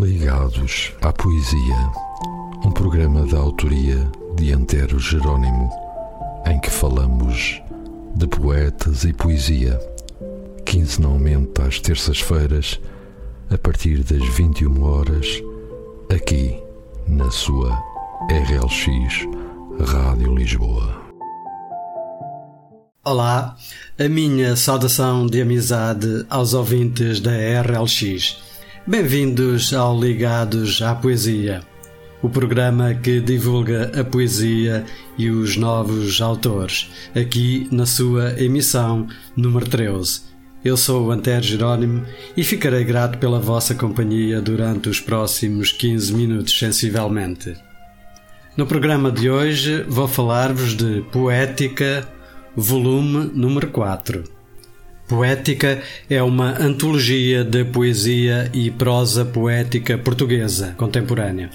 [0.00, 1.92] Ligados à Poesia,
[2.64, 5.68] um programa da autoria de Antero Jerónimo,
[6.46, 7.60] em que falamos
[8.14, 9.76] de poetas e poesia,
[10.64, 12.78] quinzenalmente às terças-feiras,
[13.50, 15.42] a partir das 21 horas,
[16.14, 16.56] aqui
[17.08, 17.76] na sua
[18.30, 19.26] RLX
[19.84, 21.02] Rádio Lisboa.
[23.04, 23.56] Olá,
[23.98, 28.47] a minha saudação de amizade aos ouvintes da RLX.
[28.88, 31.60] Bem-vindos ao Ligados à Poesia,
[32.22, 34.82] o programa que divulga a poesia
[35.18, 40.22] e os novos autores, aqui na sua emissão número 13.
[40.64, 42.02] Eu sou o Antero Jerónimo
[42.34, 47.54] e ficarei grato pela vossa companhia durante os próximos 15 minutos, sensivelmente.
[48.56, 52.08] No programa de hoje vou falar-vos de Poética,
[52.56, 54.37] volume número 4.
[55.08, 55.80] Poética
[56.10, 61.48] é uma antologia de poesia e prosa poética portuguesa contemporânea.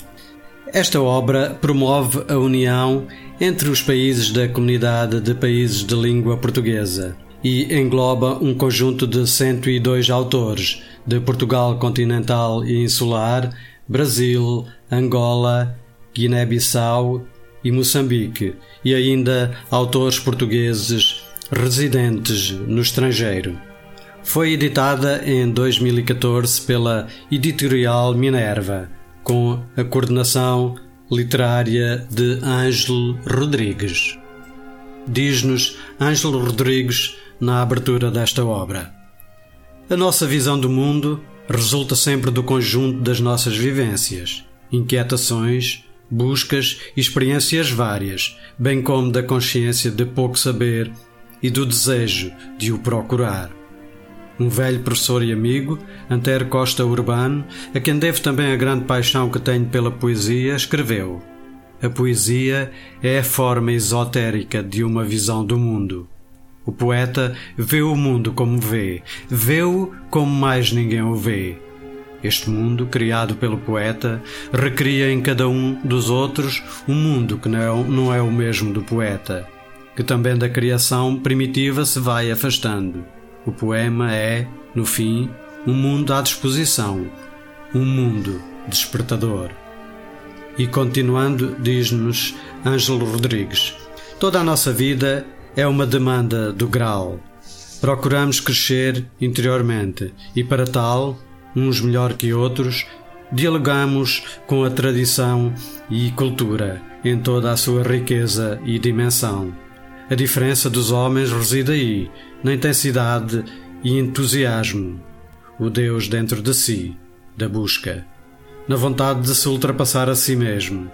[0.73, 3.05] Esta obra promove a união
[3.39, 9.29] entre os países da comunidade de países de língua portuguesa e engloba um conjunto de
[9.29, 13.55] 102 autores de Portugal continental e insular,
[13.87, 15.77] Brasil, Angola,
[16.11, 17.23] Guiné-Bissau
[17.63, 21.21] e Moçambique, e ainda autores portugueses
[21.53, 23.57] residentes no estrangeiro.
[24.23, 28.89] Foi editada em 2014 pela Editorial Minerva,
[29.23, 30.75] com a coordenação
[31.11, 34.17] literária de Ângelo Rodrigues.
[35.07, 38.93] Diz-nos Ângelo Rodrigues na abertura desta obra.
[39.89, 47.01] A nossa visão do mundo resulta sempre do conjunto das nossas vivências, inquietações, buscas e
[47.01, 50.91] experiências várias, bem como da consciência de pouco saber
[51.43, 53.51] e do desejo de o procurar.
[54.39, 55.77] Um velho professor e amigo,
[56.09, 61.21] Antero Costa Urbano, a quem devo também a grande paixão que tenho pela poesia, escreveu:
[61.81, 66.07] A poesia é a forma esotérica de uma visão do mundo.
[66.65, 71.57] O poeta vê o mundo como vê, vê-o como mais ninguém o vê.
[72.23, 77.83] Este mundo, criado pelo poeta, recria em cada um dos outros um mundo que não,
[77.83, 79.52] não é o mesmo do poeta
[79.95, 83.05] que também da criação primitiva se vai afastando.
[83.45, 85.29] O poema é, no fim,
[85.67, 87.05] um mundo à disposição,
[87.73, 89.49] um mundo despertador.
[90.57, 93.75] E continuando, diz-nos Ângelo Rodrigues:
[94.19, 97.19] toda a nossa vida é uma demanda do grau.
[97.81, 101.19] Procuramos crescer interiormente e, para tal,
[101.55, 102.85] uns melhor que outros,
[103.31, 105.53] dialogamos com a tradição
[105.89, 109.53] e cultura em toda a sua riqueza e dimensão.
[110.09, 112.11] A diferença dos homens reside aí,
[112.43, 113.43] na intensidade
[113.83, 115.01] e entusiasmo,
[115.57, 116.95] o Deus dentro de si,
[117.37, 118.05] da busca,
[118.67, 120.91] na vontade de se ultrapassar a si mesmo,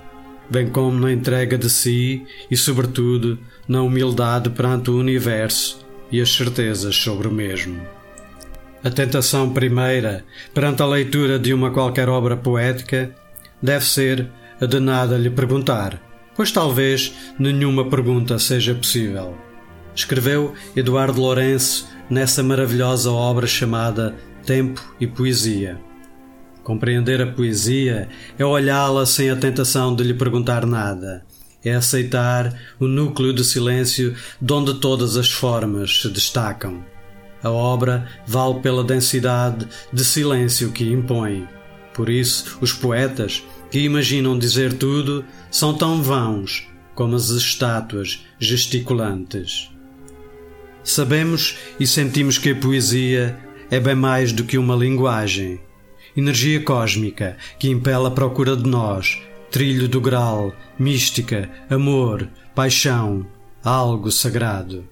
[0.50, 6.32] bem como na entrega de si e, sobretudo, na humildade perante o universo e as
[6.32, 7.82] certezas sobre o mesmo.
[8.84, 13.14] A tentação primeira, perante a leitura de uma qualquer obra poética,
[13.62, 14.30] deve ser
[14.62, 16.09] a de nada lhe perguntar
[16.40, 19.38] pois talvez nenhuma pergunta seja possível.
[19.94, 25.78] Escreveu Eduardo Lourenço nessa maravilhosa obra chamada Tempo e Poesia.
[26.64, 28.08] Compreender a poesia
[28.38, 31.26] é olhá-la sem a tentação de lhe perguntar nada.
[31.62, 36.86] É aceitar o núcleo de silêncio de onde todas as formas se destacam.
[37.44, 41.46] A obra vale pela densidade de silêncio que impõe.
[41.94, 49.72] Por isso, os poetas, que imaginam dizer tudo são tão vãos como as estátuas gesticulantes.
[50.84, 55.60] Sabemos e sentimos que a poesia é bem mais do que uma linguagem,
[56.16, 59.22] energia cósmica que impela a procura de nós,
[59.52, 63.26] trilho do grau, mística, amor, paixão,
[63.64, 64.84] algo sagrado.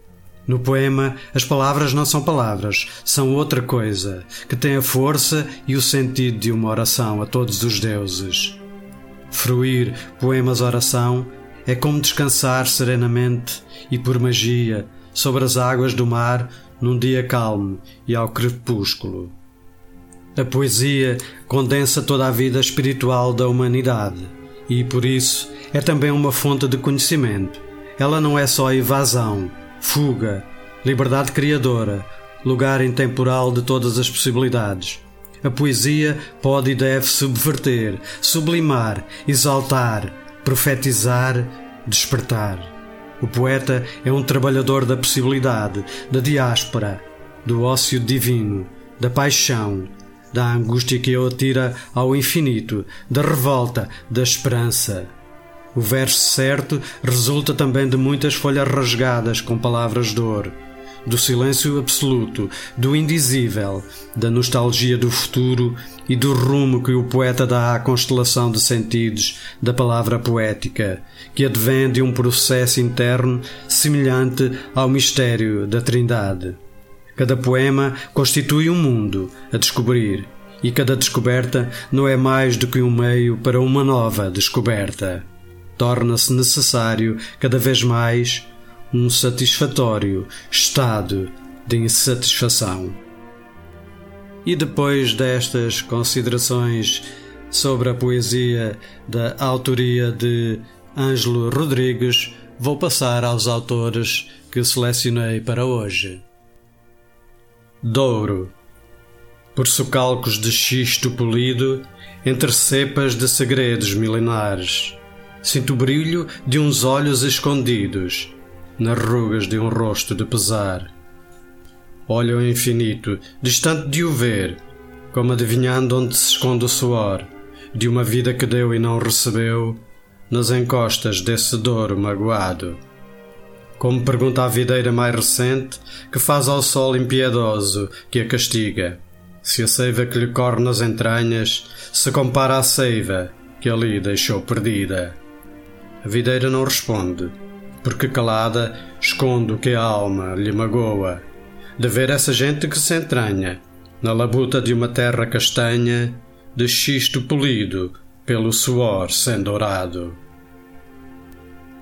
[0.47, 5.75] No poema, as palavras não são palavras, são outra coisa, que tem a força e
[5.75, 8.57] o sentido de uma oração a todos os deuses.
[9.31, 11.25] Fruir poemas oração
[11.65, 17.79] é como descansar serenamente e por magia sobre as águas do mar num dia calmo
[18.07, 19.31] e ao crepúsculo.
[20.37, 24.27] A poesia condensa toda a vida espiritual da humanidade
[24.69, 27.59] e, por isso, é também uma fonte de conhecimento.
[27.97, 29.49] Ela não é só evasão,
[29.81, 30.45] fuga,
[30.85, 32.05] liberdade criadora,
[32.45, 34.99] lugar intemporal de todas as possibilidades.
[35.43, 40.11] A poesia pode e deve subverter, sublimar, exaltar,
[40.43, 41.47] profetizar,
[41.85, 42.57] despertar.
[43.21, 47.01] O poeta é um trabalhador da possibilidade, da diáspora,
[47.45, 48.67] do ócio divino,
[48.99, 49.87] da paixão,
[50.33, 55.07] da angústia que o atira ao infinito, da revolta, da esperança.
[55.75, 60.51] O verso certo resulta também de muitas folhas rasgadas com palavras de dor,
[61.07, 63.81] do silêncio absoluto, do indizível,
[64.15, 65.73] da nostalgia do futuro
[66.07, 71.01] e do rumo que o poeta dá à constelação de sentidos da palavra poética,
[71.33, 76.55] que advém de um processo interno semelhante ao mistério da Trindade.
[77.15, 80.27] Cada poema constitui um mundo a descobrir,
[80.61, 85.23] e cada descoberta não é mais do que um meio para uma nova descoberta.
[85.77, 88.45] Torna-se necessário, cada vez mais,
[88.93, 91.29] um satisfatório estado
[91.65, 92.93] de insatisfação.
[94.45, 97.03] E depois destas considerações
[97.49, 100.59] sobre a poesia da autoria de
[100.95, 106.21] Ângelo Rodrigues, vou passar aos autores que selecionei para hoje.
[107.83, 108.51] Douro.
[109.53, 111.81] Por socalcos de xisto polido,
[112.25, 114.95] entre cepas de segredos milenares,
[115.41, 118.33] sinto o brilho de uns olhos escondidos,
[118.79, 120.91] nas rugas de um rosto de pesar.
[122.07, 124.57] Olho ao infinito, distante de o ver,
[125.11, 127.23] como adivinhando onde se esconde o suor,
[127.73, 129.77] de uma vida que deu e não recebeu,
[130.29, 132.77] nas encostas desse douro magoado.
[133.77, 135.79] Como pergunta a videira mais recente,
[136.11, 138.99] que faz ao sol impiedoso que a castiga,
[139.41, 143.31] se a seiva que lhe corre nas entranhas se compara à seiva
[143.61, 145.15] que ali deixou perdida.
[146.03, 147.29] A videira não responde,
[147.87, 151.23] porque calada esconde o que a alma lhe magoa,
[151.79, 153.61] de ver essa gente que se entranha
[154.01, 156.13] na labuta de uma terra castanha,
[156.53, 157.93] de xisto polido
[158.25, 160.13] pelo suor sem dourado.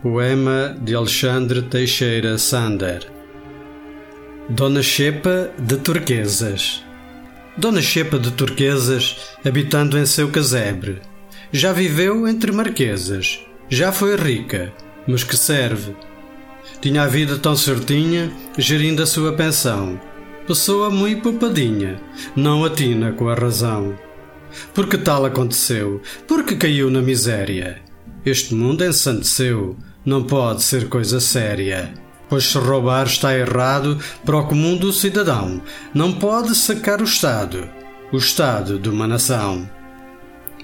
[0.04, 3.12] Poema de Alexandre Teixeira Sander.
[4.48, 6.86] Dona Xepa de Turquesas.
[7.58, 11.02] Dona Xepa de Turquesas, habitando em seu casebre,
[11.52, 14.72] já viveu entre marquesas, já foi rica,
[15.08, 15.96] mas que serve?
[16.82, 20.00] Tinha a vida tão certinha, gerindo a sua pensão.
[20.48, 22.00] Pessoa muito poupadinha,
[22.36, 23.96] não atina com a razão.
[24.74, 26.02] Porque tal aconteceu?
[26.28, 27.82] Porque caiu na miséria?
[28.26, 29.76] Este mundo ensandeceu,
[30.06, 31.94] não pode ser coisa séria.
[32.28, 35.62] Pois se roubar está errado para o comum do cidadão,
[35.94, 37.70] não pode sacar o Estado,
[38.12, 39.70] o Estado de uma nação.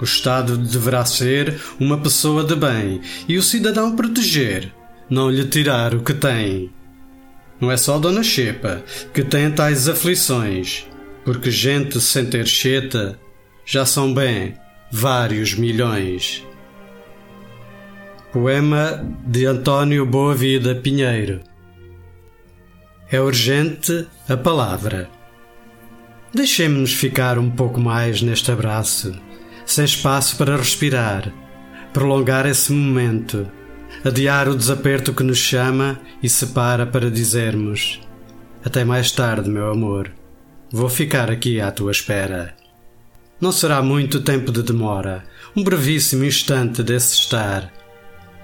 [0.01, 4.73] O Estado deverá ser uma pessoa de bem e o cidadão proteger,
[5.07, 6.71] não lhe tirar o que tem.
[7.59, 8.83] Não é só Dona Xepa
[9.13, 10.87] que tem tais aflições,
[11.23, 13.19] porque gente sem ter cheta
[13.63, 14.55] já são bem
[14.91, 16.43] vários milhões.
[18.33, 21.41] Poema de António Boa Vida Pinheiro.
[23.11, 25.09] É urgente a palavra.
[26.33, 29.13] Deixemos-nos ficar um pouco mais neste abraço,
[29.65, 31.31] sem espaço para respirar,
[31.93, 33.49] prolongar esse momento,
[34.03, 37.99] adiar o desaperto que nos chama e separa para dizermos:
[38.63, 40.11] Até mais tarde, meu amor.
[40.71, 42.55] Vou ficar aqui à tua espera.
[43.39, 45.23] Não será muito tempo de demora,
[45.55, 47.71] um brevíssimo instante desse estar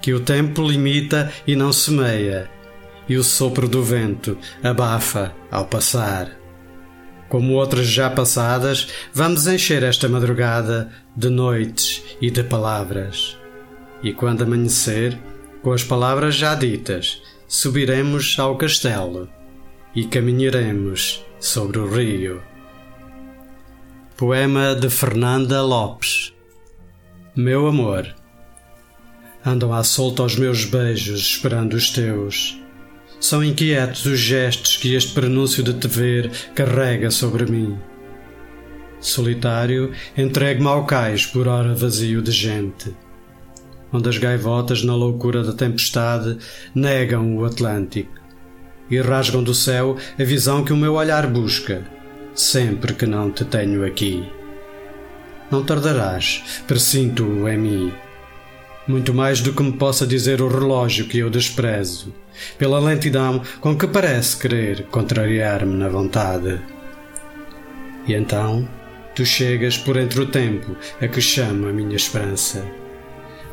[0.00, 2.48] que o tempo limita e não semeia,
[3.08, 6.30] e o sopro do vento abafa ao passar.
[7.28, 13.36] Como outras já passadas, vamos encher esta madrugada de noites e de palavras.
[14.02, 15.18] E quando amanhecer,
[15.62, 19.28] com as palavras já ditas, subiremos ao castelo
[19.94, 22.42] e caminharemos sobre o rio.
[24.16, 26.34] Poema de Fernanda Lopes
[27.36, 28.14] Meu amor
[29.44, 32.60] Andam à solta aos meus beijos, esperando os teus.
[33.20, 37.76] São inquietos os gestos que este prenúncio de te ver carrega sobre mim.
[39.00, 42.94] Solitário, entregue-me ao cais por hora vazio de gente,
[43.92, 46.38] onde as gaivotas, na loucura da tempestade,
[46.74, 48.18] negam o Atlântico
[48.90, 51.84] e rasgam do céu a visão que o meu olhar busca,
[52.34, 54.24] sempre que não te tenho aqui.
[55.50, 57.92] Não tardarás, presinto-o em mim
[58.88, 62.12] muito mais do que me possa dizer o relógio que eu desprezo,
[62.56, 66.58] pela lentidão com que parece querer contrariar-me na vontade.
[68.06, 68.66] E então
[69.14, 72.64] tu chegas por entre o tempo a que chamo a minha esperança.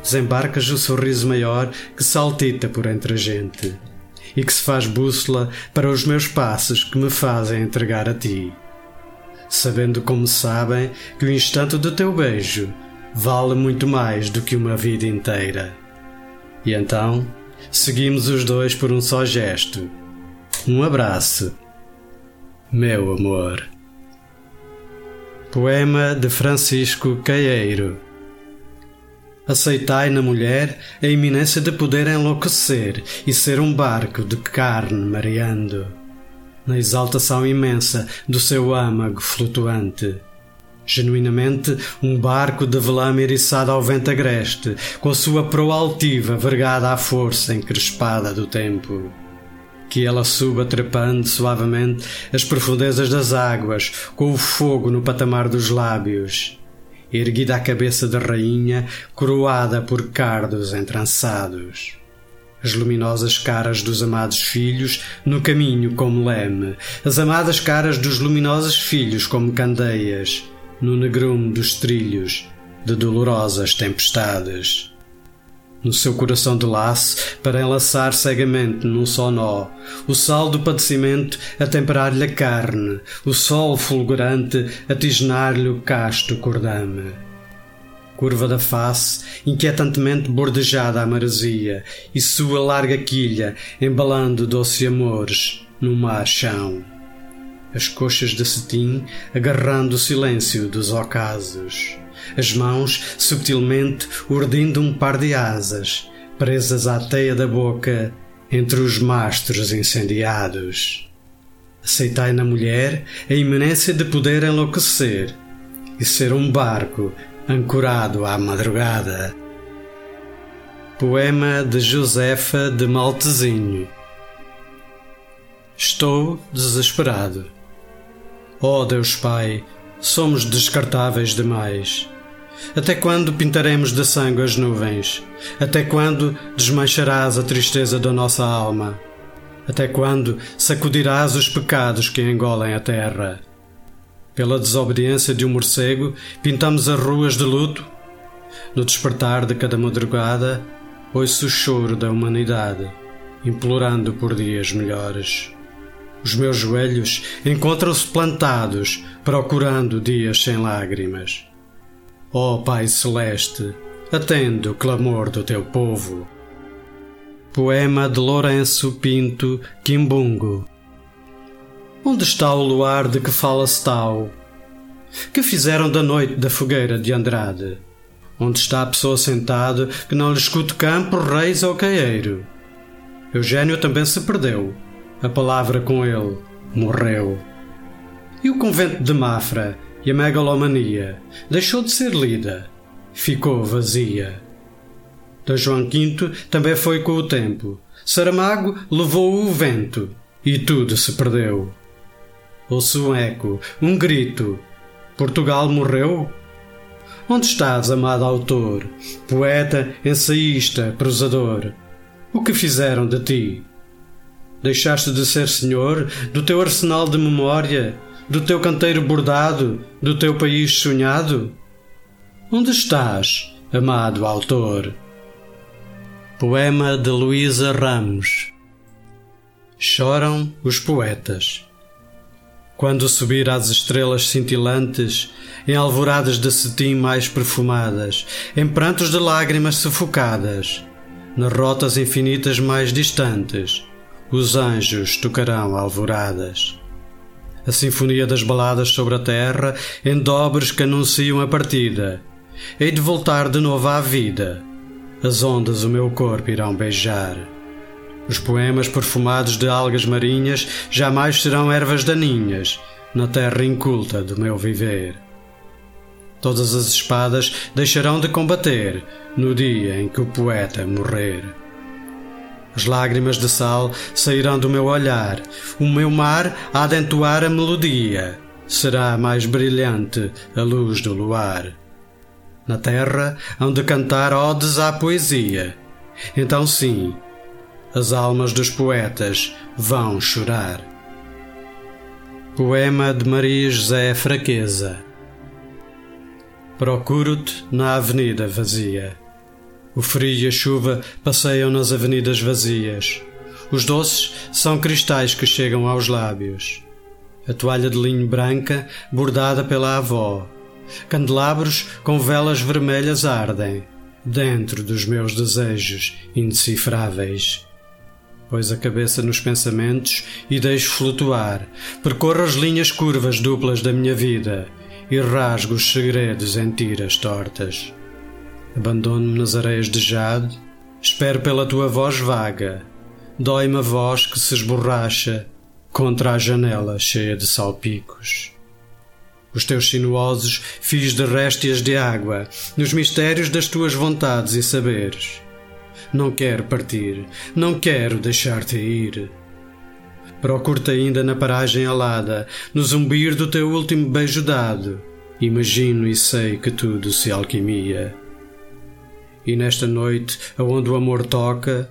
[0.02, 3.76] Desembarcas o sorriso maior que saltita por entre a gente
[4.36, 8.52] e que se faz bússola para os meus passos que me fazem entregar a ti.
[9.48, 12.72] Sabendo como sabem que o instante do teu beijo
[13.16, 15.74] vale muito mais do que uma vida inteira.
[16.64, 17.26] E então,
[17.70, 19.90] seguimos os dois por um só gesto.
[20.68, 21.56] Um abraço.
[22.70, 23.66] Meu amor.
[25.50, 28.06] Poema de Francisco Caeiro
[29.48, 35.86] Aceitai na mulher a iminência de poder enlouquecer e ser um barco de carne mareando,
[36.66, 40.16] na exaltação imensa do seu âmago flutuante.
[40.86, 46.92] Genuinamente um barco de velame eriçado ao vento agreste, com a sua proa altiva vergada
[46.92, 49.10] à força encrespada do tempo
[49.88, 55.70] que ela suba trepando suavemente as profundezas das águas, com o fogo no patamar dos
[55.70, 56.58] lábios,
[57.12, 61.94] erguida a cabeça de rainha, coroada por cardos entrançados.
[62.62, 68.76] As luminosas caras dos amados filhos no caminho como leme, as amadas caras dos luminosos
[68.76, 70.44] filhos como candeias,
[70.80, 72.48] no negrume dos trilhos
[72.84, 74.90] de dolorosas tempestades
[75.86, 79.68] no seu coração de laço para enlaçar cegamente num só nó,
[80.08, 86.36] o sal do padecimento a temperar-lhe a carne, o sol fulgurante a tisnar-lhe o casto
[86.38, 87.12] cordame.
[88.16, 95.94] Curva da face, inquietantemente bordejada a maresia, e sua larga quilha embalando doce amores no
[95.94, 96.95] mar chão.
[97.76, 99.04] As coxas de cetim
[99.34, 101.98] agarrando o silêncio dos ocasos
[102.36, 108.12] as mãos subtilmente urdindo um par de asas, presas à teia da boca
[108.50, 111.10] entre os mastros incendiados.
[111.84, 115.34] Aceitai na mulher a iminência de poder enlouquecer
[116.00, 117.12] e ser um barco
[117.48, 119.34] ancorado à madrugada.
[120.98, 123.86] Poema de Josefa de Maltezinho
[125.76, 127.55] Estou desesperado.
[128.60, 129.62] Ó oh Deus Pai,
[130.00, 132.08] somos descartáveis demais.
[132.74, 135.22] Até quando pintaremos de sangue as nuvens?
[135.60, 138.98] Até quando desmancharás a tristeza da nossa alma?
[139.68, 143.40] Até quando sacudirás os pecados que engolem a terra?
[144.34, 147.84] Pela desobediência de um morcego, pintamos as ruas de luto?
[148.74, 150.62] No despertar de cada madrugada,
[151.12, 152.90] ouço o choro da humanidade,
[153.44, 155.55] implorando por dias melhores.
[156.26, 161.46] Os meus joelhos encontram-se plantados, procurando dias sem lágrimas.
[162.32, 163.72] Ó oh, Pai Celeste,
[164.10, 166.26] atende o clamor do teu povo.
[167.52, 170.68] Poema de Lourenço Pinto Quimbungo
[172.04, 174.28] Onde está o luar de que fala-se tal?
[175.32, 177.78] Que fizeram da noite da fogueira de Andrade?
[178.36, 182.44] Onde está a pessoa sentada que não lhe escute campo, reis ou caeiro?
[183.32, 184.74] Eugênio também se perdeu.
[185.26, 186.38] A palavra com ele
[186.72, 187.36] morreu.
[188.44, 192.70] E o convento de Mafra e a megalomania deixou de ser lida,
[193.12, 194.40] ficou vazia.
[195.44, 197.80] Da João V também foi com o tempo.
[198.04, 200.10] Saramago levou o vento
[200.44, 201.74] e tudo se perdeu.
[202.70, 204.56] Ouço um eco, um grito.
[205.16, 206.30] Portugal morreu?
[207.28, 208.86] Onde estás, amado autor,
[209.26, 211.72] poeta, ensaísta, prosador?
[212.32, 213.64] O que fizeram de ti?
[214.66, 217.96] Deixaste de ser senhor do teu arsenal de memória
[218.28, 221.52] do teu canteiro bordado, do teu país sonhado?
[222.50, 224.92] Onde estás, amado autor?
[226.36, 228.52] Poema de Luísa Ramos
[229.78, 231.64] Choram os poetas.
[232.76, 235.30] Quando subir às estrelas cintilantes,
[235.68, 240.84] em alvoradas de cetim mais perfumadas, em prantos de lágrimas sufocadas,
[241.36, 243.84] nas rotas infinitas mais distantes,
[244.30, 246.78] os anjos tocarão alvoradas
[247.66, 252.22] a sinfonia das baladas sobre a terra, em dobres que anunciam a partida.
[252.78, 254.62] Hei de voltar de novo à vida.
[255.22, 257.36] As ondas o meu corpo irão beijar.
[258.28, 262.78] Os poemas perfumados de algas marinhas jamais serão ervas daninhas
[263.14, 265.16] na terra inculta do meu viver.
[266.40, 269.02] Todas as espadas deixarão de combater
[269.36, 271.65] no dia em que o poeta morrer.
[272.76, 275.40] As lágrimas de sal sairão do meu olhar,
[275.80, 281.72] o meu mar há de entoar a melodia, será mais brilhante a luz do luar.
[282.68, 285.76] Na terra hão de cantar odes à poesia.
[286.36, 287.14] Então, sim,
[287.94, 290.80] as almas dos poetas vão chorar.
[292.56, 295.06] Poema de Maria José Fraqueza
[296.78, 299.16] Procuro-te na avenida vazia.
[299.96, 303.22] O frio e a chuva passeiam nas avenidas vazias.
[303.72, 306.82] Os doces são cristais que chegam aos lábios.
[307.48, 310.46] A toalha de linho branca, bordada pela avó.
[311.08, 313.84] Candelabros com velas vermelhas ardem,
[314.22, 317.66] dentro dos meus desejos indecifráveis.
[318.50, 321.66] Pois a cabeça nos pensamentos e deixo flutuar,
[322.02, 324.68] percorro as linhas curvas duplas da minha vida
[325.10, 327.92] e rasgo os segredos em tiras tortas.
[328.76, 330.60] Abandono-me nas areias de jade,
[331.00, 332.82] espero pela tua voz vaga.
[333.38, 335.46] Dói-me a voz que se esborracha
[335.90, 338.52] contra a janela cheia de salpicos.
[339.54, 345.40] Os teus sinuosos fios de réstias de água, nos mistérios das tuas vontades e saberes.
[346.12, 349.30] Não quero partir, não quero deixar-te ir.
[350.42, 355.00] Procuro-te ainda na paragem alada, no zumbir do teu último beijo dado.
[355.40, 358.25] Imagino e sei que tudo se alquimia.
[359.46, 361.90] E nesta noite, aonde o amor toca,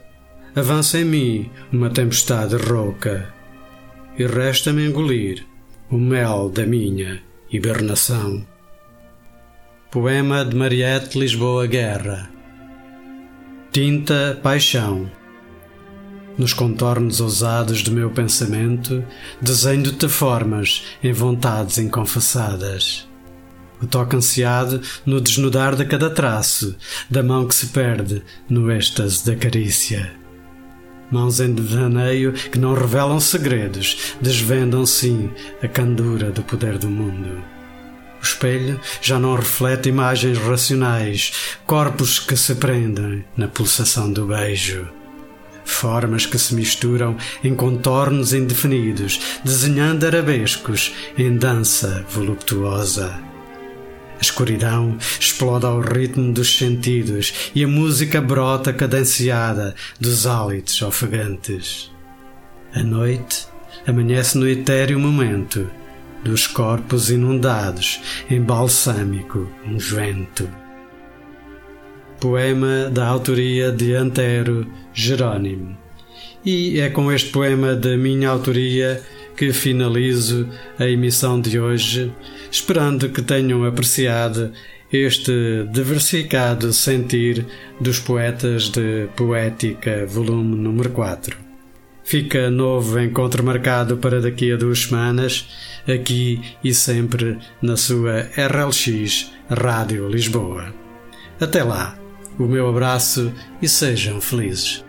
[0.55, 3.33] avança em mim uma tempestade rouca.
[4.17, 5.45] E resta-me engolir
[5.89, 7.21] o mel da minha
[7.51, 8.45] hibernação.
[9.91, 12.29] Poema de Mariette Lisboa Guerra
[13.71, 15.09] Tinta Paixão
[16.37, 19.03] nos contornos ousados do meu pensamento,
[19.41, 23.07] desenho-te formas em vontades inconfessadas.
[23.81, 26.75] O toque ansiado no desnudar de cada traço,
[27.09, 30.13] da mão que se perde no êxtase da carícia.
[31.11, 35.29] Mãos em devaneio que não revelam segredos, desvendam sim
[35.61, 37.43] a candura do poder do mundo.
[38.19, 44.87] O espelho já não reflete imagens racionais, corpos que se prendem na pulsação do beijo
[45.65, 53.24] formas que se misturam em contornos indefinidos, desenhando arabescos em dança voluptuosa.
[54.17, 61.91] A escuridão explode ao ritmo dos sentidos e a música brota cadenciada dos hálitos ofegantes.
[62.73, 63.47] A noite
[63.85, 65.69] amanhece no etéreo momento
[66.23, 70.49] dos corpos inundados em balsâmico unguento.
[72.19, 75.77] Poema da autoria de Antero Jerônimo.
[76.43, 79.03] E é com este poema da minha autoria
[79.35, 80.47] que finalizo
[80.79, 82.11] a emissão de hoje,
[82.51, 84.51] esperando que tenham apreciado
[84.91, 87.45] este diversificado sentir
[87.79, 91.37] dos poetas de Poética, volume número 4.
[92.03, 95.47] Fica novo encontro marcado para daqui a duas semanas,
[95.87, 100.73] aqui e sempre na sua RLX Rádio Lisboa.
[101.39, 102.05] Até lá!
[102.37, 103.31] o meu abraço
[103.61, 104.84] e sejam felizes.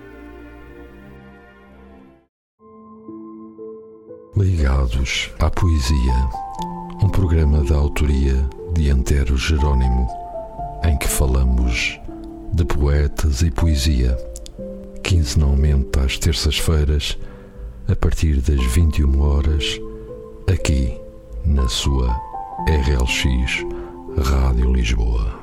[4.37, 6.29] Ligados à Poesia,
[7.03, 10.07] um programa da autoria de Antero Jerônimo,
[10.85, 11.99] em que falamos
[12.53, 14.15] de poetas e poesia,
[15.03, 17.17] quinzenalmente às terças-feiras,
[17.89, 19.81] a partir das 21 horas,
[20.53, 20.95] aqui
[21.43, 22.15] na sua
[22.69, 23.65] RLX
[24.23, 25.36] Rádio Lisboa.